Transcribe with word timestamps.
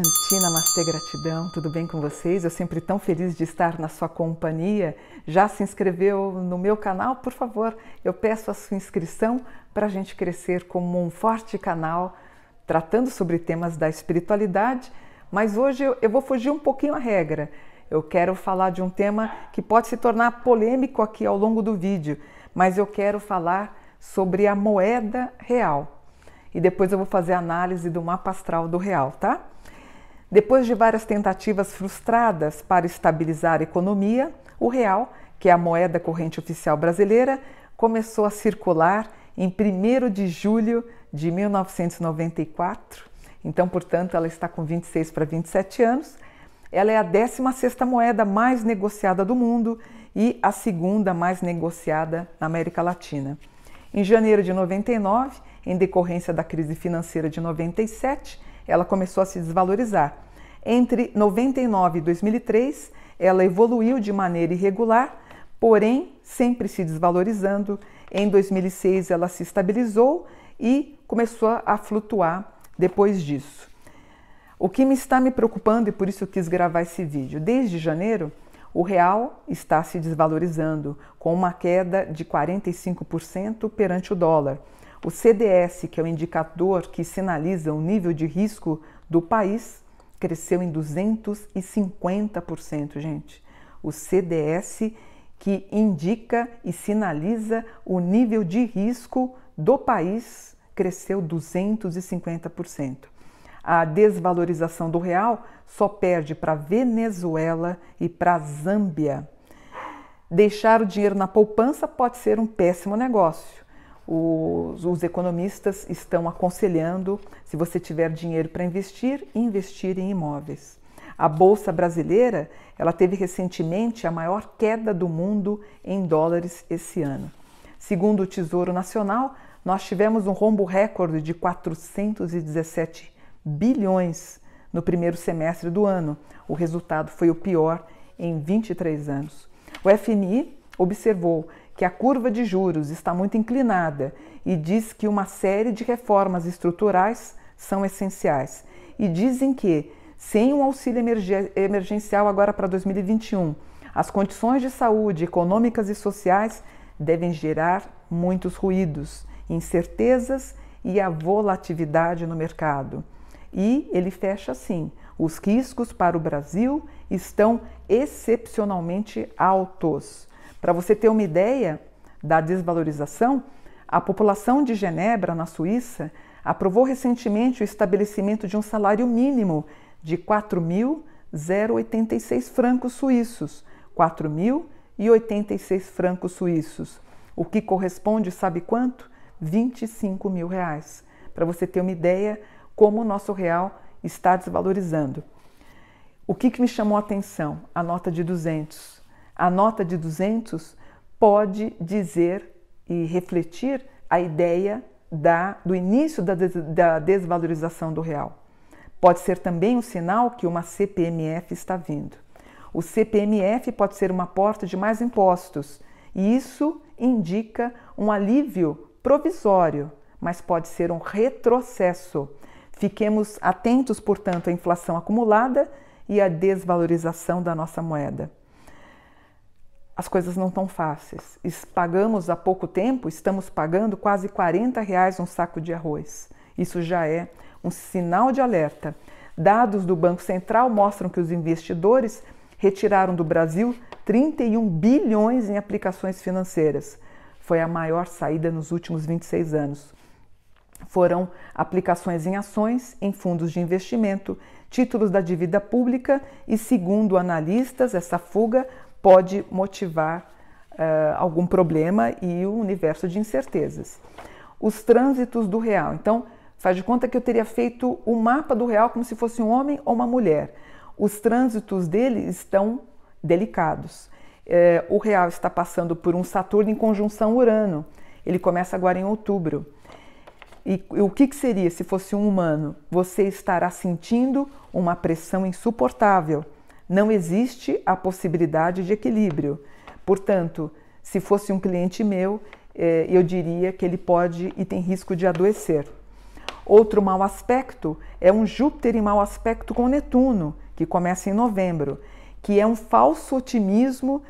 Shanti, 0.00 0.40
Namastê, 0.40 0.84
gratidão, 0.84 1.50
tudo 1.50 1.68
bem 1.68 1.86
com 1.86 2.00
vocês? 2.00 2.44
Eu 2.44 2.50
sempre 2.50 2.80
tão 2.80 2.98
feliz 2.98 3.36
de 3.36 3.44
estar 3.44 3.78
na 3.78 3.88
sua 3.88 4.08
companhia. 4.08 4.96
Já 5.26 5.46
se 5.46 5.62
inscreveu 5.62 6.32
no 6.32 6.56
meu 6.56 6.74
canal? 6.74 7.16
Por 7.16 7.32
favor, 7.32 7.76
eu 8.02 8.14
peço 8.14 8.50
a 8.50 8.54
sua 8.54 8.76
inscrição 8.76 9.40
para 9.74 9.86
a 9.86 9.88
gente 9.90 10.16
crescer 10.16 10.64
como 10.64 11.04
um 11.04 11.10
forte 11.10 11.58
canal 11.58 12.16
tratando 12.66 13.10
sobre 13.10 13.38
temas 13.38 13.76
da 13.76 13.88
espiritualidade, 13.88 14.90
mas 15.30 15.58
hoje 15.58 15.84
eu, 15.84 16.08
vou 16.08 16.22
fugir 16.22 16.50
um 16.50 16.58
pouquinho 16.58 16.94
a 16.94 16.98
regra. 16.98 17.50
Eu 17.90 18.02
quero 18.02 18.34
falar 18.34 18.70
de 18.70 18.80
um 18.80 18.88
tema 18.88 19.30
que 19.52 19.60
pode 19.60 19.88
se 19.88 19.96
tornar 19.96 20.42
polêmico 20.42 21.02
aqui 21.02 21.26
ao 21.26 21.36
longo 21.36 21.60
do 21.60 21.74
vídeo, 21.74 22.16
mas 22.54 22.78
eu 22.78 22.86
quero 22.86 23.20
falar 23.20 23.76
sobre 23.98 24.46
a 24.46 24.54
moeda 24.54 25.30
real. 25.38 26.00
E 26.54 26.60
depois 26.60 26.90
eu 26.90 26.96
vou 26.96 27.06
fazer 27.06 27.34
a 27.34 27.38
análise 27.38 27.90
do 27.90 28.00
mapa 28.00 28.30
astral 28.30 28.66
do 28.66 28.78
real, 28.78 29.12
tá? 29.20 29.42
Depois 30.30 30.64
de 30.64 30.74
várias 30.74 31.04
tentativas 31.04 31.72
frustradas 31.72 32.62
para 32.62 32.86
estabilizar 32.86 33.58
a 33.60 33.64
economia, 33.64 34.32
o 34.60 34.68
real, 34.68 35.12
que 35.40 35.48
é 35.48 35.52
a 35.52 35.58
moeda 35.58 35.98
corrente 35.98 36.38
oficial 36.38 36.76
brasileira, 36.76 37.40
começou 37.76 38.24
a 38.24 38.30
circular 38.30 39.10
em 39.36 39.48
1 39.48 40.08
de 40.08 40.28
julho 40.28 40.84
de 41.12 41.32
1994. 41.32 43.10
Então, 43.44 43.66
portanto, 43.68 44.16
ela 44.16 44.28
está 44.28 44.46
com 44.46 44.64
26 44.64 45.10
para 45.10 45.24
27 45.24 45.82
anos. 45.82 46.16
Ela 46.70 46.92
é 46.92 46.96
a 46.96 47.04
16ª 47.04 47.84
moeda 47.84 48.24
mais 48.24 48.62
negociada 48.62 49.24
do 49.24 49.34
mundo 49.34 49.80
e 50.14 50.38
a 50.40 50.52
segunda 50.52 51.12
mais 51.12 51.42
negociada 51.42 52.28
na 52.38 52.46
América 52.46 52.82
Latina. 52.82 53.36
Em 53.92 54.04
janeiro 54.04 54.44
de 54.44 54.52
99, 54.52 55.40
em 55.66 55.76
decorrência 55.76 56.32
da 56.32 56.44
crise 56.44 56.76
financeira 56.76 57.28
de 57.28 57.40
97, 57.40 58.40
ela 58.70 58.84
começou 58.84 59.22
a 59.22 59.26
se 59.26 59.38
desvalorizar. 59.38 60.16
Entre 60.64 61.10
99 61.14 61.98
e 61.98 62.02
2003, 62.02 62.92
ela 63.18 63.44
evoluiu 63.44 63.98
de 63.98 64.12
maneira 64.12 64.54
irregular, 64.54 65.20
porém 65.58 66.14
sempre 66.22 66.68
se 66.68 66.84
desvalorizando. 66.84 67.78
Em 68.10 68.28
2006, 68.28 69.10
ela 69.10 69.28
se 69.28 69.42
estabilizou 69.42 70.26
e 70.58 70.98
começou 71.06 71.60
a 71.64 71.76
flutuar 71.76 72.52
depois 72.78 73.22
disso. 73.22 73.68
O 74.58 74.68
que 74.68 74.84
me 74.84 74.94
está 74.94 75.20
me 75.20 75.30
preocupando 75.30 75.88
e 75.88 75.92
por 75.92 76.08
isso 76.08 76.24
eu 76.24 76.28
quis 76.28 76.46
gravar 76.46 76.82
esse 76.82 77.04
vídeo, 77.04 77.40
desde 77.40 77.78
janeiro, 77.78 78.30
o 78.72 78.82
real 78.82 79.42
está 79.48 79.82
se 79.82 79.98
desvalorizando, 79.98 80.96
com 81.18 81.34
uma 81.34 81.52
queda 81.52 82.06
de 82.06 82.24
45% 82.24 83.70
perante 83.70 84.12
o 84.12 84.16
dólar. 84.16 84.58
O 85.02 85.10
CDS, 85.10 85.88
que 85.90 85.98
é 85.98 86.02
o 86.02 86.06
indicador 86.06 86.88
que 86.88 87.02
sinaliza 87.02 87.72
o 87.72 87.80
nível 87.80 88.12
de 88.12 88.26
risco 88.26 88.82
do 89.08 89.22
país, 89.22 89.82
cresceu 90.18 90.62
em 90.62 90.70
250%, 90.70 93.00
gente. 93.00 93.42
O 93.82 93.90
CDS 93.90 94.92
que 95.38 95.66
indica 95.72 96.46
e 96.62 96.70
sinaliza 96.70 97.64
o 97.82 97.98
nível 97.98 98.44
de 98.44 98.66
risco 98.66 99.34
do 99.56 99.78
país 99.78 100.54
cresceu 100.74 101.22
250%. 101.22 103.08
A 103.64 103.86
desvalorização 103.86 104.90
do 104.90 104.98
real 104.98 105.46
só 105.66 105.88
perde 105.88 106.34
para 106.34 106.54
Venezuela 106.54 107.78
e 107.98 108.06
para 108.06 108.38
Zâmbia. 108.38 109.26
Deixar 110.30 110.82
o 110.82 110.86
dinheiro 110.86 111.14
na 111.14 111.26
poupança 111.26 111.88
pode 111.88 112.18
ser 112.18 112.38
um 112.38 112.46
péssimo 112.46 112.96
negócio 112.96 113.64
os, 114.12 114.84
os 114.84 115.04
economistas 115.04 115.86
estão 115.88 116.28
aconselhando, 116.28 117.20
se 117.44 117.56
você 117.56 117.78
tiver 117.78 118.10
dinheiro 118.10 118.48
para 118.48 118.64
investir, 118.64 119.24
investir 119.32 120.00
em 120.00 120.10
imóveis. 120.10 120.80
A 121.16 121.28
bolsa 121.28 121.70
brasileira, 121.70 122.50
ela 122.76 122.92
teve 122.92 123.14
recentemente 123.14 124.08
a 124.08 124.10
maior 124.10 124.54
queda 124.58 124.92
do 124.92 125.08
mundo 125.08 125.60
em 125.84 126.06
dólares 126.06 126.64
esse 126.68 127.02
ano. 127.02 127.30
Segundo 127.78 128.24
o 128.24 128.26
Tesouro 128.26 128.72
Nacional, 128.72 129.36
nós 129.64 129.84
tivemos 129.84 130.26
um 130.26 130.32
rombo 130.32 130.64
recorde 130.64 131.22
de 131.22 131.32
417 131.32 133.14
bilhões 133.44 134.40
no 134.72 134.82
primeiro 134.82 135.16
semestre 135.16 135.70
do 135.70 135.86
ano. 135.86 136.16
O 136.48 136.54
resultado 136.54 137.10
foi 137.10 137.30
o 137.30 137.34
pior 137.34 137.86
em 138.18 138.40
23 138.40 139.08
anos. 139.08 139.48
O 139.84 139.96
FMI 139.96 140.59
observou 140.78 141.48
que 141.76 141.84
a 141.84 141.90
curva 141.90 142.30
de 142.30 142.44
juros 142.44 142.90
está 142.90 143.14
muito 143.14 143.36
inclinada 143.36 144.14
e 144.44 144.56
diz 144.56 144.92
que 144.92 145.08
uma 145.08 145.26
série 145.26 145.72
de 145.72 145.84
reformas 145.84 146.46
estruturais 146.46 147.36
são 147.56 147.84
essenciais. 147.84 148.64
E 148.98 149.08
dizem 149.08 149.54
que, 149.54 149.90
sem 150.16 150.52
um 150.52 150.62
auxílio 150.62 151.02
emergencial 151.56 152.28
agora 152.28 152.52
para 152.52 152.66
2021, 152.66 153.54
as 153.94 154.10
condições 154.10 154.62
de 154.62 154.70
saúde 154.70 155.24
econômicas 155.24 155.88
e 155.88 155.94
sociais 155.94 156.62
devem 156.98 157.32
gerar 157.32 158.06
muitos 158.10 158.56
ruídos, 158.56 159.26
incertezas 159.48 160.54
e 160.84 161.00
a 161.00 161.08
volatilidade 161.08 162.26
no 162.26 162.36
mercado. 162.36 163.04
E 163.52 163.88
ele 163.92 164.10
fecha 164.10 164.52
assim: 164.52 164.92
os 165.18 165.38
riscos 165.38 165.92
para 165.92 166.16
o 166.16 166.20
Brasil 166.20 166.86
estão 167.10 167.60
excepcionalmente 167.88 169.28
altos. 169.36 170.28
Para 170.60 170.72
você 170.72 170.94
ter 170.94 171.08
uma 171.08 171.22
ideia 171.22 171.80
da 172.22 172.40
desvalorização, 172.40 173.42
a 173.88 174.00
população 174.00 174.62
de 174.62 174.74
Genebra, 174.74 175.34
na 175.34 175.46
Suíça, 175.46 176.12
aprovou 176.44 176.84
recentemente 176.84 177.62
o 177.62 177.64
estabelecimento 177.64 178.46
de 178.46 178.56
um 178.56 178.62
salário 178.62 179.04
mínimo 179.06 179.66
de 180.02 180.18
4.086 180.18 182.50
francos 182.50 182.92
suíços. 182.92 183.64
4.086 183.96 185.80
francos 185.80 186.32
suíços, 186.32 187.00
o 187.34 187.44
que 187.44 187.60
corresponde, 187.60 188.30
sabe 188.30 188.60
quanto? 188.60 189.10
25 189.40 190.30
mil 190.30 190.46
reais. 190.46 191.04
Para 191.34 191.44
você 191.44 191.66
ter 191.66 191.80
uma 191.80 191.90
ideia 191.90 192.40
como 192.76 193.00
o 193.00 193.04
nosso 193.04 193.32
real 193.32 193.82
está 194.02 194.36
desvalorizando. 194.36 195.24
O 196.26 196.34
que, 196.34 196.50
que 196.50 196.60
me 196.60 196.68
chamou 196.68 196.96
a 196.96 197.00
atenção? 197.00 197.62
A 197.74 197.82
nota 197.82 198.10
de 198.10 198.22
200 198.22 198.99
a 199.40 199.48
nota 199.48 199.82
de 199.82 199.96
200 199.96 200.76
pode 201.18 201.74
dizer 201.80 202.54
e 202.86 203.06
refletir 203.06 203.82
a 204.08 204.20
ideia 204.20 204.84
da, 205.10 205.56
do 205.64 205.74
início 205.74 206.22
da, 206.22 206.34
des, 206.34 206.52
da 206.52 206.98
desvalorização 206.98 207.90
do 207.90 208.02
real. 208.02 208.44
Pode 209.00 209.20
ser 209.20 209.38
também 209.38 209.78
um 209.78 209.82
sinal 209.82 210.32
que 210.32 210.46
uma 210.46 210.60
CPMF 210.60 211.54
está 211.54 211.78
vindo. 211.78 212.18
O 212.70 212.82
CPMF 212.82 213.72
pode 213.72 213.96
ser 213.96 214.10
uma 214.10 214.26
porta 214.26 214.66
de 214.66 214.76
mais 214.76 215.00
impostos 215.00 215.80
e 216.14 216.36
isso 216.36 216.78
indica 216.98 217.72
um 217.96 218.12
alívio 218.12 218.90
provisório, 219.02 219.90
mas 220.20 220.42
pode 220.42 220.68
ser 220.68 220.92
um 220.92 220.98
retrocesso. 220.98 222.28
Fiquemos 222.72 223.38
atentos, 223.40 223.98
portanto, 223.98 224.50
à 224.50 224.52
inflação 224.52 224.98
acumulada 224.98 225.70
e 226.06 226.20
à 226.20 226.28
desvalorização 226.28 227.42
da 227.42 227.54
nossa 227.54 227.80
moeda 227.80 228.30
as 230.00 230.08
coisas 230.08 230.34
não 230.34 230.48
estão 230.48 230.66
fáceis. 230.66 231.38
Pagamos 231.74 232.30
há 232.30 232.34
pouco 232.34 232.66
tempo, 232.66 233.06
estamos 233.06 233.50
pagando 233.50 233.98
quase 233.98 234.30
40 234.30 234.80
reais 234.80 235.20
um 235.20 235.26
saco 235.26 235.60
de 235.60 235.74
arroz. 235.74 236.30
Isso 236.56 236.80
já 236.80 237.06
é 237.06 237.28
um 237.62 237.70
sinal 237.70 238.32
de 238.32 238.40
alerta. 238.40 238.96
Dados 239.36 239.84
do 239.84 239.94
Banco 239.94 240.22
Central 240.22 240.70
mostram 240.70 241.10
que 241.10 241.20
os 241.20 241.30
investidores 241.30 242.22
retiraram 242.56 243.14
do 243.14 243.22
Brasil 243.22 243.76
31 244.06 244.66
bilhões 244.70 245.50
em 245.50 245.58
aplicações 245.58 246.22
financeiras. 246.22 246.98
Foi 247.38 247.60
a 247.60 247.68
maior 247.68 248.06
saída 248.06 248.50
nos 248.50 248.72
últimos 248.72 249.04
26 249.04 249.52
anos. 249.52 249.94
Foram 250.88 251.28
aplicações 251.54 252.26
em 252.26 252.36
ações, 252.36 252.96
em 253.02 253.12
fundos 253.12 253.52
de 253.52 253.60
investimento, 253.60 254.38
títulos 254.70 255.10
da 255.10 255.20
dívida 255.20 255.60
pública 255.60 256.22
e, 256.48 256.56
segundo 256.56 257.18
analistas, 257.18 257.94
essa 257.94 258.18
fuga 258.18 258.66
pode 259.02 259.44
motivar 259.50 260.30
uh, 260.72 261.16
algum 261.16 261.46
problema 261.46 262.12
e 262.22 262.44
o 262.46 262.52
um 262.52 262.60
universo 262.60 263.08
de 263.08 263.18
incertezas. 263.18 263.98
Os 264.60 264.82
trânsitos 264.82 265.48
do 265.48 265.58
real. 265.58 265.94
Então, 265.94 266.26
faz 266.58 266.76
de 266.76 266.82
conta 266.82 267.08
que 267.08 267.16
eu 267.16 267.20
teria 267.20 267.44
feito 267.44 267.98
o 268.04 268.16
mapa 268.16 268.54
do 268.54 268.66
real 268.66 268.90
como 268.90 269.04
se 269.04 269.14
fosse 269.14 269.40
um 269.40 269.48
homem 269.48 269.80
ou 269.84 269.94
uma 269.94 270.06
mulher. 270.06 270.54
Os 270.98 271.18
trânsitos 271.18 271.88
dele 271.88 272.20
estão 272.28 272.80
delicados. 273.22 274.10
É, 274.46 274.84
o 274.88 274.98
real 274.98 275.28
está 275.28 275.48
passando 275.48 275.94
por 275.96 276.14
um 276.14 276.24
Saturno 276.24 276.70
em 276.70 276.74
conjunção 276.74 277.36
Urano. 277.36 277.86
Ele 278.26 278.38
começa 278.38 278.76
agora 278.76 278.98
em 278.98 279.04
outubro. 279.04 279.66
E, 280.64 280.84
e 280.92 281.00
o 281.00 281.08
que, 281.08 281.26
que 281.26 281.36
seria 281.36 281.70
se 281.70 281.84
fosse 281.84 282.14
um 282.14 282.28
humano? 282.28 282.76
Você 282.90 283.22
estará 283.22 283.70
sentindo 283.70 284.48
uma 284.72 284.94
pressão 284.94 285.46
insuportável 285.46 286.44
não 286.90 287.12
existe 287.12 287.80
a 287.86 287.94
possibilidade 287.94 288.84
de 288.84 288.92
equilíbrio. 288.92 289.60
Portanto, 290.04 290.68
se 291.00 291.20
fosse 291.20 291.52
um 291.52 291.60
cliente 291.60 292.02
meu, 292.02 292.40
eh, 292.74 293.06
eu 293.08 293.22
diria 293.22 293.72
que 293.72 293.84
ele 293.84 293.96
pode 293.96 294.52
e 294.56 294.64
tem 294.64 294.80
risco 294.80 295.14
de 295.14 295.24
adoecer. 295.24 295.86
Outro 296.66 297.00
mau 297.00 297.22
aspecto 297.22 297.96
é 298.20 298.32
um 298.32 298.44
Júpiter 298.44 298.96
em 298.96 299.00
mau 299.00 299.20
aspecto 299.20 299.72
com 299.72 299.86
Netuno, 299.86 300.56
que 300.74 300.84
começa 300.84 301.30
em 301.30 301.32
novembro, 301.32 302.00
que 302.42 302.58
é 302.58 302.66
um 302.66 302.74
falso 302.74 303.36
otimismo. 303.36 304.20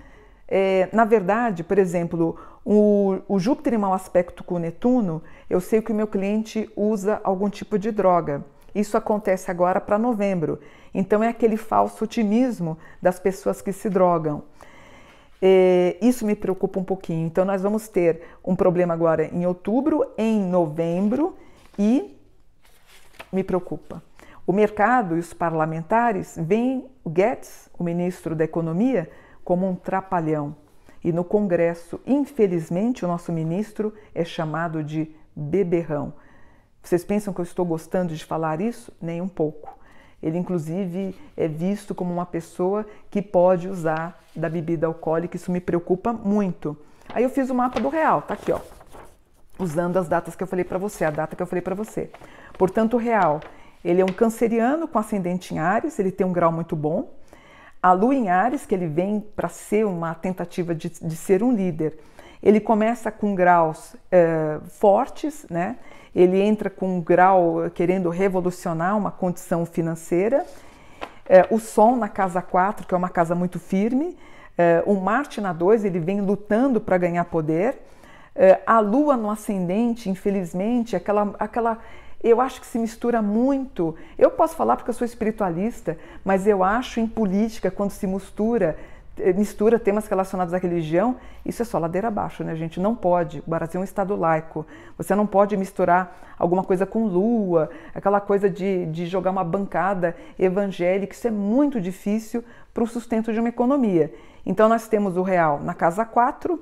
É, 0.47 0.87
na 0.93 1.07
verdade, 1.07 1.65
por 1.65 1.79
exemplo, 1.79 2.37
o, 2.62 3.21
o 3.27 3.39
Júpiter 3.39 3.73
em 3.73 3.79
mau 3.79 3.95
aspecto 3.95 4.45
com 4.45 4.59
Netuno, 4.59 5.23
eu 5.49 5.62
sei 5.62 5.81
que 5.81 5.93
o 5.93 5.95
meu 5.95 6.07
cliente 6.07 6.71
usa 6.77 7.23
algum 7.25 7.49
tipo 7.49 7.79
de 7.79 7.91
droga. 7.91 8.45
Isso 8.75 8.99
acontece 8.99 9.51
agora 9.51 9.81
para 9.81 9.99
novembro. 9.99 10.61
Então 10.93 11.23
é 11.23 11.29
aquele 11.29 11.57
falso 11.57 12.05
otimismo 12.05 12.77
das 13.01 13.19
pessoas 13.19 13.63
que 13.63 13.73
se 13.73 13.89
drogam. 13.89 14.43
É, 15.43 15.97
isso 16.03 16.27
me 16.27 16.35
preocupa 16.35 16.79
um 16.79 16.85
pouquinho. 16.85 17.27
Então 17.27 17.45
nós 17.45 17.63
vamos 17.63 17.89
ter 17.89 18.23
um 18.45 18.55
problema 18.55 18.93
agora 18.93 19.25
em 19.25 19.47
outubro, 19.47 20.05
em 20.19 20.41
novembro 20.41 21.37
e 21.79 22.17
me 23.33 23.43
preocupa. 23.43 24.03
O 24.47 24.53
mercado 24.53 25.17
e 25.17 25.21
os 25.21 25.33
parlamentares 25.33 26.37
veem 26.37 26.91
o 27.05 27.11
Guedes, 27.11 27.71
o 27.79 27.85
ministro 27.85 28.35
da 28.35 28.45
Economia, 28.45 29.09
como 29.45 29.69
um 29.69 29.75
trapalhão. 29.75 30.57
E 31.03 31.13
no 31.13 31.25
Congresso, 31.25 32.01
infelizmente, 32.07 33.05
o 33.05 33.09
nosso 33.09 33.33
ministro 33.33 33.95
é 34.15 34.25
chamado 34.25 34.83
de 34.85 35.15
beberrão. 35.35 36.13
Vocês 36.83 37.05
pensam 37.05 37.33
que 37.33 37.41
eu 37.41 37.45
estou 37.45 37.65
gostando 37.65 38.15
de 38.15 38.25
falar 38.25 38.61
isso? 38.61 38.93
Nem 39.01 39.21
um 39.21 39.29
pouco. 39.29 39.79
Ele, 40.23 40.39
inclusive, 40.39 41.15
é 41.37 41.49
visto 41.49 41.95
como 41.95 42.13
uma 42.13 42.27
pessoa 42.27 42.87
que 43.11 43.23
pode 43.23 43.69
usar 43.69 44.23
da 44.35 44.49
bebida 44.49 44.87
alcoólica, 44.87 45.37
isso 45.37 45.51
me 45.51 45.61
preocupa 45.61 46.13
muito. 46.13 46.77
Aí 47.13 47.25
eu 47.25 47.31
fiz 47.31 47.51
o 47.51 47.55
mapa 47.55 47.81
do 47.81 47.89
real, 47.89 48.23
tá 48.23 48.35
aqui, 48.35 48.53
ó. 48.53 48.61
Usando 49.59 49.97
as 49.99 50.09
datas 50.09 50.37
que 50.37 50.43
eu 50.43 50.47
falei 50.47 50.65
para 50.65 50.79
você, 50.79 51.05
a 51.05 51.11
data 51.11 51.35
que 51.35 51.43
eu 51.43 51.47
falei 51.47 51.63
para 51.63 51.75
você. 51.75 52.11
Portanto, 52.57 52.95
o 52.95 52.99
real, 52.99 53.41
ele 53.85 54.01
é 54.01 54.05
um 54.05 54.13
canceriano 54.13 54.87
com 54.87 54.99
ascendente 54.99 55.55
em 55.55 55.59
Ares, 55.59 55.99
ele 55.99 56.13
tem 56.13 56.27
um 56.27 56.33
grau 56.33 56.53
muito 56.53 56.77
bom. 56.77 57.13
A 57.83 57.93
lua 57.93 58.15
em 58.15 58.29
Ares, 58.29 58.67
que 58.67 58.75
ele 58.75 58.87
vem 58.87 59.21
para 59.21 59.49
ser 59.49 59.87
uma 59.87 60.15
tentativa 60.15 60.75
de, 60.75 60.91
de, 60.91 61.17
ser 61.17 61.43
um 61.43 61.53
líder, 61.53 61.99
ele 62.43 62.61
começa 62.61 63.11
com 63.11 63.35
graus 63.35 63.97
é, 64.11 64.59
fortes, 64.67 65.47
né? 65.49 65.77
Ele 66.15 66.41
entra 66.41 66.69
com 66.69 66.97
um 66.97 67.01
grau 67.01 67.71
querendo 67.75 68.09
revolucionar 68.11 68.97
uma 68.97 69.11
condição 69.11 69.65
financeira. 69.65 70.45
É, 71.29 71.47
o 71.51 71.59
Sol 71.59 71.97
na 71.97 72.09
casa 72.09 72.43
4, 72.43 72.87
que 72.87 72.95
é 72.95 72.97
uma 72.97 73.09
casa 73.09 73.35
muito 73.35 73.59
firme. 73.59 74.17
É, 74.59 74.83
o 74.85 74.95
Marte 74.95 75.41
na 75.41 75.53
2, 75.53 75.85
ele 75.85 76.01
vem 76.01 76.21
lutando 76.21 76.81
para 76.81 76.99
ganhar 76.99 77.25
poder. 77.27 77.81
É, 78.35 78.61
a 78.67 78.81
Lua 78.81 79.17
no 79.17 79.31
ascendente, 79.31 80.11
infelizmente, 80.11 80.97
aquela, 80.97 81.35
aquela 81.39 81.79
eu 82.23 82.41
acho 82.41 82.61
que 82.61 82.67
se 82.67 82.79
mistura 82.79 83.23
muito. 83.23 83.95
Eu 84.19 84.31
posso 84.31 84.55
falar 84.55 84.77
porque 84.77 84.91
eu 84.91 84.95
sou 84.95 85.07
espiritualista, 85.07 85.97
mas 86.23 86.47
eu 86.47 86.62
acho 86.62 87.01
em 87.01 87.07
política, 87.07 87.71
quando 87.71 87.93
se 87.93 88.07
mistura, 88.07 88.77
eh, 88.79 89.00
mistura 89.37 89.79
temas 89.79 90.07
relacionados 90.07 90.53
à 90.55 90.59
religião, 90.59 91.17
isso 91.45 91.63
é 91.63 91.65
só 91.65 91.79
ladeira 91.79 92.09
abaixo, 92.09 92.45
né, 92.45 92.55
gente? 92.55 92.81
Não 92.81 92.95
pode. 92.95 93.41
O 93.47 93.51
Brasil 93.51 93.79
é 93.79 93.83
um 93.83 93.85
Estado 93.85 94.17
laico. 94.17 94.67
Você 94.97 95.15
não 95.15 95.27
pode 95.27 95.57
misturar 95.57 96.35
alguma 96.39 96.65
coisa 96.65 96.87
com 96.87 97.07
lua, 97.07 97.71
aquela 97.95 98.21
coisa 98.21 98.49
de, 98.49 98.87
de 98.87 99.07
jogar 99.07 99.31
uma 99.31 99.45
bancada 99.45 100.17
evangélica. 100.39 101.15
Isso 101.15 101.29
é 101.29 101.31
muito 101.31 101.81
difícil 101.81 102.45
para 102.73 102.85
o 102.85 102.87
sustento 102.87 103.33
de 103.33 103.39
uma 103.39 103.49
economia. 103.49 104.13
Então, 104.45 104.69
nós 104.69 104.89
temos 104.89 105.17
o 105.17 105.23
real 105.23 105.61
na 105.61 105.75
casa 105.75 106.05
4, 106.05 106.61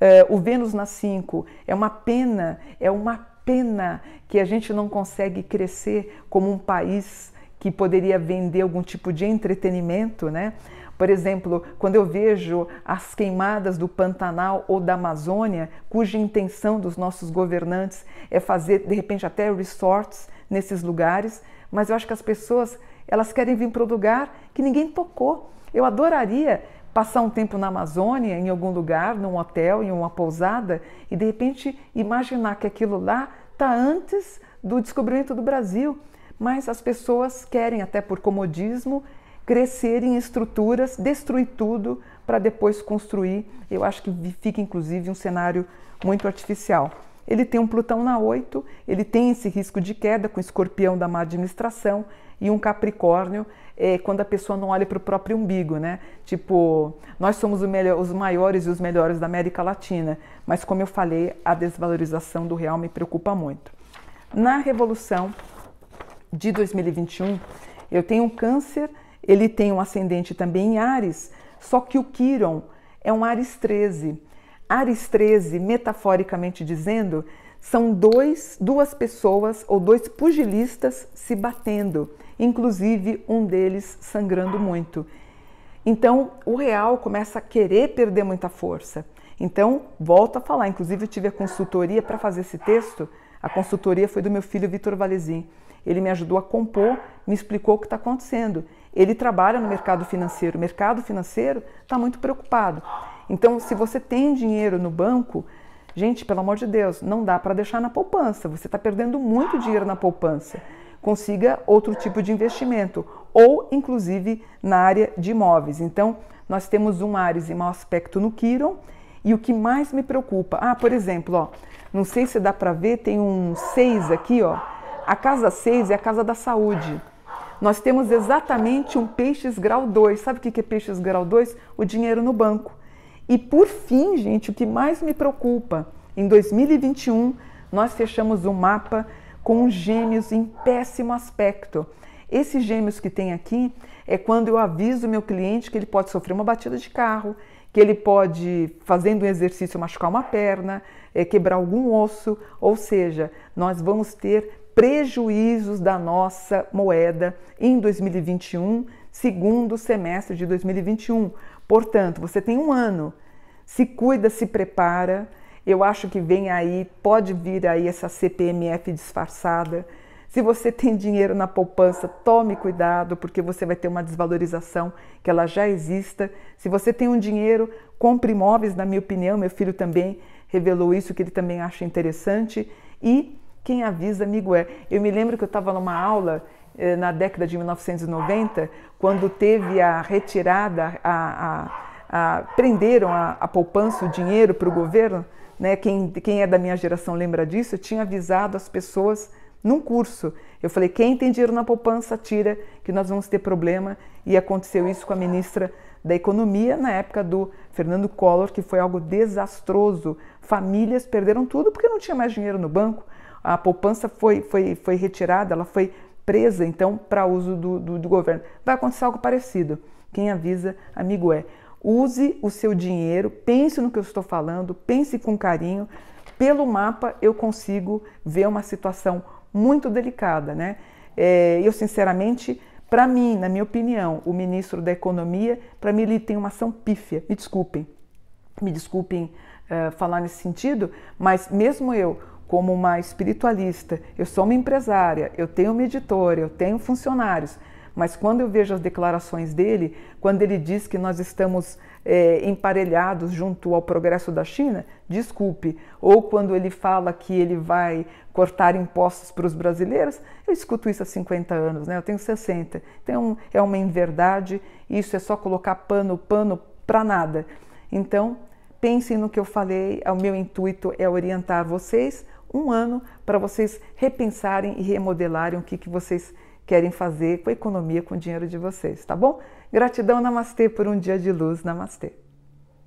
eh, 0.00 0.26
o 0.28 0.38
Vênus 0.38 0.74
na 0.74 0.86
5 0.86 1.46
é 1.66 1.74
uma 1.74 1.88
pena, 1.88 2.60
é 2.78 2.90
uma 2.90 3.26
pena 3.44 4.02
que 4.28 4.38
a 4.38 4.44
gente 4.44 4.72
não 4.72 4.88
consegue 4.88 5.42
crescer 5.42 6.22
como 6.28 6.50
um 6.50 6.58
país 6.58 7.32
que 7.58 7.70
poderia 7.70 8.18
vender 8.18 8.60
algum 8.60 8.82
tipo 8.82 9.12
de 9.12 9.24
entretenimento, 9.24 10.30
né? 10.30 10.52
Por 10.96 11.10
exemplo, 11.10 11.64
quando 11.78 11.96
eu 11.96 12.04
vejo 12.04 12.68
as 12.84 13.14
queimadas 13.14 13.76
do 13.76 13.88
Pantanal 13.88 14.64
ou 14.68 14.80
da 14.80 14.94
Amazônia, 14.94 15.68
cuja 15.88 16.18
intenção 16.18 16.78
dos 16.78 16.96
nossos 16.96 17.30
governantes 17.30 18.04
é 18.30 18.38
fazer, 18.38 18.86
de 18.86 18.94
repente, 18.94 19.26
até 19.26 19.52
resorts 19.52 20.28
nesses 20.48 20.82
lugares, 20.82 21.42
mas 21.70 21.90
eu 21.90 21.96
acho 21.96 22.06
que 22.06 22.12
as 22.12 22.22
pessoas 22.22 22.78
elas 23.06 23.32
querem 23.32 23.54
vir 23.54 23.70
para 23.70 23.82
o 23.82 23.86
lugar 23.86 24.34
que 24.54 24.62
ninguém 24.62 24.88
tocou. 24.88 25.50
Eu 25.72 25.84
adoraria 25.84 26.62
passar 26.92 27.22
um 27.22 27.28
tempo 27.28 27.58
na 27.58 27.66
Amazônia, 27.66 28.38
em 28.38 28.48
algum 28.48 28.70
lugar, 28.70 29.16
num 29.16 29.36
hotel, 29.36 29.82
em 29.82 29.90
uma 29.90 30.08
pousada, 30.08 30.80
e 31.10 31.16
de 31.16 31.24
repente 31.24 31.78
imaginar 31.94 32.54
que 32.54 32.66
aquilo 32.66 32.98
lá 32.98 33.28
está 33.52 33.74
antes 33.74 34.40
do 34.62 34.80
descobrimento 34.80 35.34
do 35.34 35.42
Brasil. 35.42 35.98
Mas 36.38 36.68
as 36.68 36.80
pessoas 36.80 37.44
querem, 37.44 37.82
até 37.82 38.00
por 38.00 38.20
comodismo, 38.20 39.02
crescer 39.46 40.02
em 40.02 40.16
estruturas, 40.16 40.96
destruir 40.96 41.46
tudo 41.56 42.00
para 42.26 42.38
depois 42.38 42.80
construir. 42.80 43.48
Eu 43.70 43.84
acho 43.84 44.02
que 44.02 44.12
fica 44.40 44.60
inclusive 44.60 45.10
um 45.10 45.14
cenário 45.14 45.66
muito 46.04 46.26
artificial. 46.26 46.90
Ele 47.26 47.44
tem 47.44 47.60
um 47.60 47.66
Plutão 47.66 48.02
na 48.02 48.18
8, 48.18 48.64
ele 48.86 49.04
tem 49.04 49.30
esse 49.30 49.48
risco 49.48 49.80
de 49.80 49.94
queda 49.94 50.28
com 50.28 50.38
escorpião 50.38 50.96
da 50.96 51.08
má 51.08 51.20
administração 51.20 52.04
e 52.40 52.50
um 52.50 52.58
Capricórnio 52.58 53.46
é 53.76 53.98
quando 53.98 54.20
a 54.20 54.24
pessoa 54.24 54.56
não 54.56 54.68
olha 54.68 54.86
para 54.86 54.98
o 54.98 55.00
próprio 55.00 55.36
umbigo, 55.36 55.78
né? 55.78 55.98
Tipo, 56.24 56.94
nós 57.18 57.36
somos 57.36 57.62
melhor, 57.62 57.98
os 57.98 58.12
maiores 58.12 58.66
e 58.66 58.70
os 58.70 58.80
melhores 58.80 59.18
da 59.18 59.26
América 59.26 59.62
Latina, 59.62 60.18
mas 60.46 60.64
como 60.64 60.82
eu 60.82 60.86
falei, 60.86 61.34
a 61.44 61.54
desvalorização 61.54 62.46
do 62.46 62.54
real 62.54 62.78
me 62.78 62.88
preocupa 62.88 63.34
muito. 63.34 63.72
Na 64.32 64.58
Revolução 64.58 65.34
de 66.32 66.52
2021, 66.52 67.38
eu 67.90 68.02
tenho 68.02 68.24
um 68.24 68.28
câncer, 68.28 68.90
ele 69.26 69.48
tem 69.48 69.72
um 69.72 69.80
ascendente 69.80 70.34
também 70.34 70.74
em 70.74 70.78
Ares, 70.78 71.30
só 71.60 71.80
que 71.80 71.98
o 71.98 72.04
Quiron 72.04 72.62
é 73.02 73.12
um 73.12 73.24
Ares 73.24 73.56
13. 73.56 74.20
Ares 74.68 75.08
13, 75.08 75.58
metaforicamente 75.58 76.64
dizendo, 76.64 77.24
são 77.60 77.92
dois, 77.92 78.56
duas 78.60 78.94
pessoas 78.94 79.64
ou 79.66 79.80
dois 79.80 80.08
pugilistas 80.08 81.08
se 81.14 81.34
batendo 81.34 82.10
inclusive 82.38 83.24
um 83.28 83.44
deles 83.44 83.98
sangrando 84.00 84.58
muito. 84.58 85.06
Então, 85.84 86.32
o 86.44 86.56
real 86.56 86.98
começa 86.98 87.38
a 87.38 87.42
querer 87.42 87.94
perder 87.94 88.24
muita 88.24 88.48
força. 88.48 89.04
Então, 89.38 89.82
volto 89.98 90.36
a 90.36 90.40
falar, 90.40 90.68
inclusive 90.68 91.04
eu 91.04 91.08
tive 91.08 91.28
a 91.28 91.32
consultoria 91.32 92.00
para 92.00 92.18
fazer 92.18 92.42
esse 92.42 92.56
texto, 92.56 93.08
a 93.42 93.48
consultoria 93.48 94.08
foi 94.08 94.22
do 94.22 94.30
meu 94.30 94.40
filho 94.40 94.68
Vitor 94.68 94.96
Valezin. 94.96 95.46
Ele 95.84 96.00
me 96.00 96.08
ajudou 96.10 96.38
a 96.38 96.42
compor, 96.42 96.98
me 97.26 97.34
explicou 97.34 97.74
o 97.74 97.78
que 97.78 97.84
está 97.84 97.96
acontecendo. 97.96 98.64
Ele 98.94 99.14
trabalha 99.14 99.60
no 99.60 99.68
mercado 99.68 100.04
financeiro, 100.04 100.56
o 100.56 100.60
mercado 100.60 101.02
financeiro 101.02 101.62
está 101.82 101.98
muito 101.98 102.18
preocupado. 102.18 102.82
Então, 103.28 103.58
se 103.58 103.74
você 103.74 103.98
tem 103.98 104.34
dinheiro 104.34 104.78
no 104.78 104.90
banco, 104.90 105.44
gente, 105.94 106.24
pelo 106.24 106.40
amor 106.40 106.56
de 106.56 106.66
Deus, 106.66 107.02
não 107.02 107.24
dá 107.24 107.38
para 107.38 107.54
deixar 107.54 107.80
na 107.80 107.90
poupança, 107.90 108.48
você 108.48 108.68
está 108.68 108.78
perdendo 108.78 109.18
muito 109.18 109.58
dinheiro 109.58 109.84
na 109.84 109.96
poupança 109.96 110.60
consiga 111.04 111.60
outro 111.66 111.94
tipo 111.94 112.22
de 112.22 112.32
investimento, 112.32 113.06
ou 113.34 113.68
inclusive 113.70 114.42
na 114.62 114.78
área 114.78 115.12
de 115.18 115.32
imóveis. 115.32 115.78
Então, 115.78 116.16
nós 116.48 116.66
temos 116.66 117.02
um 117.02 117.14
Ares 117.14 117.50
em 117.50 117.54
mau 117.54 117.68
aspecto 117.68 118.18
no 118.18 118.32
Quiron, 118.32 118.76
e 119.22 119.34
o 119.34 119.38
que 119.38 119.52
mais 119.52 119.92
me 119.92 120.02
preocupa, 120.02 120.58
ah, 120.60 120.74
por 120.74 120.92
exemplo, 120.92 121.34
ó, 121.36 121.48
não 121.92 122.04
sei 122.04 122.26
se 122.26 122.40
dá 122.40 122.52
para 122.54 122.72
ver, 122.72 122.98
tem 122.98 123.20
um 123.20 123.54
6 123.54 124.10
aqui, 124.10 124.42
ó. 124.42 124.58
A 125.06 125.14
casa 125.14 125.50
6 125.50 125.90
é 125.90 125.94
a 125.94 125.98
casa 125.98 126.24
da 126.24 126.34
saúde. 126.34 127.00
Nós 127.64 127.80
temos 127.80 128.10
exatamente 128.10 128.98
um 128.98 129.06
peixes 129.06 129.58
grau 129.58 129.86
2. 129.86 130.20
Sabe 130.20 130.38
o 130.38 130.42
que 130.42 130.60
é 130.60 130.62
peixes 130.62 130.98
grau 130.98 131.24
2? 131.24 131.56
O 131.78 131.82
dinheiro 131.86 132.22
no 132.22 132.30
banco. 132.30 132.76
E 133.26 133.38
por 133.38 133.66
fim, 133.66 134.18
gente, 134.18 134.50
o 134.50 134.52
que 134.52 134.66
mais 134.66 135.00
me 135.00 135.14
preocupa, 135.14 135.88
em 136.14 136.28
2021 136.28 137.34
nós 137.72 137.94
fechamos 137.94 138.44
um 138.44 138.52
mapa 138.52 139.06
com 139.42 139.70
gêmeos 139.70 140.30
em 140.30 140.44
péssimo 140.44 141.14
aspecto. 141.14 141.86
Esses 142.30 142.64
gêmeos 142.64 143.00
que 143.00 143.08
tem 143.08 143.32
aqui 143.32 143.72
é 144.06 144.18
quando 144.18 144.48
eu 144.48 144.58
aviso 144.58 145.06
o 145.06 145.10
meu 145.10 145.22
cliente 145.22 145.70
que 145.70 145.78
ele 145.78 145.86
pode 145.86 146.10
sofrer 146.10 146.34
uma 146.34 146.44
batida 146.44 146.76
de 146.76 146.90
carro, 146.90 147.34
que 147.72 147.80
ele 147.80 147.94
pode, 147.94 148.76
fazendo 148.84 149.22
um 149.22 149.26
exercício, 149.26 149.80
machucar 149.80 150.10
uma 150.10 150.22
perna, 150.22 150.82
é, 151.14 151.24
quebrar 151.24 151.56
algum 151.56 151.94
osso, 151.94 152.36
ou 152.60 152.76
seja, 152.76 153.32
nós 153.56 153.80
vamos 153.80 154.12
ter 154.12 154.63
prejuízos 154.74 155.80
da 155.80 155.98
nossa 155.98 156.66
moeda 156.72 157.36
em 157.58 157.78
2021, 157.78 158.86
segundo 159.10 159.78
semestre 159.78 160.36
de 160.36 160.46
2021. 160.46 161.30
Portanto, 161.66 162.20
você 162.20 162.40
tem 162.40 162.58
um 162.58 162.72
ano, 162.72 163.12
se 163.64 163.86
cuida, 163.86 164.28
se 164.28 164.46
prepara 164.46 165.28
eu 165.66 165.82
acho 165.82 166.08
que 166.08 166.20
vem 166.20 166.50
aí, 166.50 166.86
pode 167.02 167.32
vir 167.32 167.66
aí 167.66 167.88
essa 167.88 168.08
CPMF 168.08 168.92
disfarçada. 168.92 169.86
Se 170.28 170.42
você 170.42 170.70
tem 170.70 170.94
dinheiro 170.94 171.34
na 171.34 171.46
poupança, 171.46 172.06
tome 172.06 172.54
cuidado, 172.54 173.16
porque 173.16 173.40
você 173.40 173.64
vai 173.64 173.74
ter 173.74 173.88
uma 173.88 174.02
desvalorização 174.02 174.92
que 175.22 175.30
ela 175.30 175.46
já 175.46 175.66
exista. 175.66 176.30
Se 176.58 176.68
você 176.68 176.92
tem 176.92 177.08
um 177.08 177.18
dinheiro, 177.18 177.70
compre 177.98 178.32
imóveis, 178.32 178.74
na 178.74 178.84
minha 178.84 178.98
opinião, 178.98 179.38
meu 179.38 179.48
filho 179.48 179.72
também 179.72 180.18
revelou 180.48 180.92
isso, 180.92 181.14
que 181.14 181.22
ele 181.22 181.30
também 181.30 181.62
acha 181.62 181.84
interessante. 181.84 182.70
E 183.02 183.38
Quem 183.64 183.82
avisa, 183.82 184.24
amigo 184.24 184.54
é. 184.54 184.66
Eu 184.90 185.00
me 185.00 185.10
lembro 185.10 185.38
que 185.38 185.42
eu 185.42 185.46
estava 185.46 185.72
numa 185.72 185.98
aula 185.98 186.44
eh, 186.76 186.96
na 186.96 187.10
década 187.10 187.46
de 187.46 187.56
1990, 187.56 188.68
quando 188.98 189.30
teve 189.30 189.80
a 189.80 190.02
retirada, 190.02 191.00
a, 191.02 191.70
a, 192.10 192.38
a 192.38 192.42
prenderam 192.54 193.08
a, 193.08 193.38
a 193.40 193.48
poupança, 193.48 194.04
o 194.04 194.08
dinheiro 194.10 194.52
para 194.52 194.68
o 194.68 194.72
governo. 194.72 195.24
Né? 195.58 195.76
Quem, 195.76 196.10
quem 196.10 196.42
é 196.42 196.46
da 196.46 196.58
minha 196.58 196.76
geração 196.76 197.14
lembra 197.14 197.46
disso. 197.46 197.76
Eu 197.76 197.78
tinha 197.78 198.02
avisado 198.02 198.54
as 198.54 198.68
pessoas 198.68 199.30
num 199.62 199.80
curso. 199.80 200.34
Eu 200.62 200.68
falei: 200.68 200.90
quem 200.90 201.16
tem 201.16 201.32
dinheiro 201.32 201.54
na 201.54 201.64
poupança, 201.64 202.18
tira, 202.18 202.58
que 202.84 202.92
nós 202.92 203.08
vamos 203.08 203.28
ter 203.28 203.38
problema. 203.38 203.96
E 204.26 204.36
aconteceu 204.36 204.86
isso 204.86 205.06
com 205.06 205.14
a 205.14 205.16
ministra 205.16 205.72
da 206.04 206.14
Economia 206.14 206.76
na 206.76 206.92
época 206.92 207.24
do 207.24 207.50
Fernando 207.72 208.10
Collor, 208.10 208.52
que 208.52 208.60
foi 208.60 208.78
algo 208.78 209.00
desastroso. 209.00 210.18
Famílias 210.42 211.06
perderam 211.06 211.46
tudo 211.46 211.72
porque 211.72 211.88
não 211.88 211.98
tinha 211.98 212.14
mais 212.14 212.30
dinheiro 212.30 212.58
no 212.58 212.68
banco. 212.68 213.04
A 213.44 213.58
poupança 213.58 214.08
foi, 214.08 214.40
foi, 214.40 214.74
foi 214.74 214.96
retirada, 214.96 215.54
ela 215.54 215.66
foi 215.66 215.92
presa, 216.24 216.64
então, 216.64 216.96
para 216.96 217.26
uso 217.26 217.54
do, 217.54 217.78
do, 217.78 217.98
do 217.98 218.08
governo. 218.08 218.42
Vai 218.64 218.74
acontecer 218.74 219.04
algo 219.04 219.18
parecido. 219.18 219.78
Quem 220.10 220.30
avisa, 220.30 220.74
amigo 220.96 221.30
é. 221.30 221.44
Use 221.82 222.38
o 222.40 222.48
seu 222.48 222.74
dinheiro, 222.74 223.28
pense 223.28 223.78
no 223.82 223.90
que 223.90 223.98
eu 223.98 224.02
estou 224.02 224.22
falando, 224.22 224.74
pense 224.74 225.18
com 225.18 225.36
carinho. 225.36 225.86
Pelo 226.38 226.66
mapa 226.66 227.14
eu 227.20 227.34
consigo 227.34 228.02
ver 228.24 228.48
uma 228.48 228.62
situação 228.62 229.22
muito 229.52 229.90
delicada, 229.90 230.54
né? 230.54 230.76
É, 231.14 231.60
eu, 231.62 231.70
sinceramente, 231.70 232.58
para 232.88 233.06
mim, 233.06 233.36
na 233.36 233.48
minha 233.48 233.62
opinião, 233.62 234.22
o 234.24 234.32
ministro 234.32 234.80
da 234.80 234.92
Economia, 234.92 235.60
para 235.80 235.92
mim, 235.92 236.02
ele 236.02 236.18
tem 236.18 236.36
uma 236.36 236.48
ação 236.48 236.72
pífia. 236.72 237.22
Me 237.28 237.36
desculpem, 237.36 237.86
me 238.62 238.72
desculpem 238.72 239.32
uh, 239.70 239.90
falar 239.92 240.20
nesse 240.20 240.42
sentido, 240.42 240.90
mas 241.18 241.48
mesmo 241.50 241.92
eu, 241.92 242.18
como 242.46 242.72
uma 242.72 242.98
espiritualista, 242.98 244.00
eu 244.18 244.26
sou 244.26 244.44
uma 244.44 244.54
empresária, 244.54 245.32
eu 245.36 245.48
tenho 245.48 245.72
uma 245.72 245.82
editora, 245.82 246.40
eu 246.40 246.48
tenho 246.48 246.78
funcionários, 246.78 247.58
mas 247.94 248.16
quando 248.16 248.40
eu 248.40 248.48
vejo 248.48 248.74
as 248.74 248.80
declarações 248.80 249.54
dele, 249.54 249.96
quando 250.20 250.42
ele 250.42 250.58
diz 250.58 250.86
que 250.86 250.98
nós 250.98 251.20
estamos 251.20 251.78
é, 252.04 252.44
emparelhados 252.48 253.30
junto 253.30 253.74
ao 253.74 253.80
progresso 253.80 254.32
da 254.32 254.44
China, 254.44 254.84
desculpe. 255.08 255.78
Ou 256.00 256.22
quando 256.22 256.54
ele 256.56 256.70
fala 256.70 257.12
que 257.12 257.32
ele 257.32 257.56
vai 257.56 258.04
cortar 258.32 258.74
impostos 258.74 259.30
para 259.30 259.46
os 259.46 259.54
brasileiros, 259.54 260.20
eu 260.46 260.52
escuto 260.52 260.90
isso 260.90 261.02
há 261.02 261.06
50 261.06 261.54
anos, 261.54 261.86
né? 261.86 261.96
eu 261.96 262.02
tenho 262.02 262.18
60. 262.18 262.82
Então 263.02 263.38
é 263.52 263.62
uma 263.62 263.78
inverdade, 263.78 264.60
isso 264.90 265.14
é 265.14 265.18
só 265.18 265.36
colocar 265.36 265.74
pano, 265.76 266.18
pano 266.18 266.60
para 266.84 267.04
nada. 267.04 267.46
Então, 267.90 268.36
pensem 268.80 269.16
no 269.16 269.28
que 269.28 269.38
eu 269.38 269.44
falei, 269.44 270.02
o 270.04 270.14
meu 270.14 270.34
intuito 270.34 270.92
é 270.98 271.08
orientar 271.08 271.64
vocês 271.64 272.26
um 272.54 272.70
ano 272.70 273.02
para 273.26 273.36
vocês 273.36 273.80
repensarem 273.96 274.78
e 274.78 274.82
remodelarem 274.82 275.58
o 275.58 275.62
que, 275.62 275.76
que 275.76 275.88
vocês 275.88 276.32
querem 276.64 276.90
fazer 276.90 277.42
com 277.42 277.50
a 277.50 277.52
economia, 277.52 278.02
com 278.02 278.14
o 278.14 278.18
dinheiro 278.18 278.46
de 278.46 278.56
vocês, 278.56 279.04
tá 279.04 279.14
bom? 279.14 279.40
Gratidão, 279.72 280.20
namastê, 280.20 280.68
por 280.68 280.86
um 280.86 280.98
dia 280.98 281.18
de 281.18 281.32
luz, 281.32 281.62
namastê. 281.64 282.23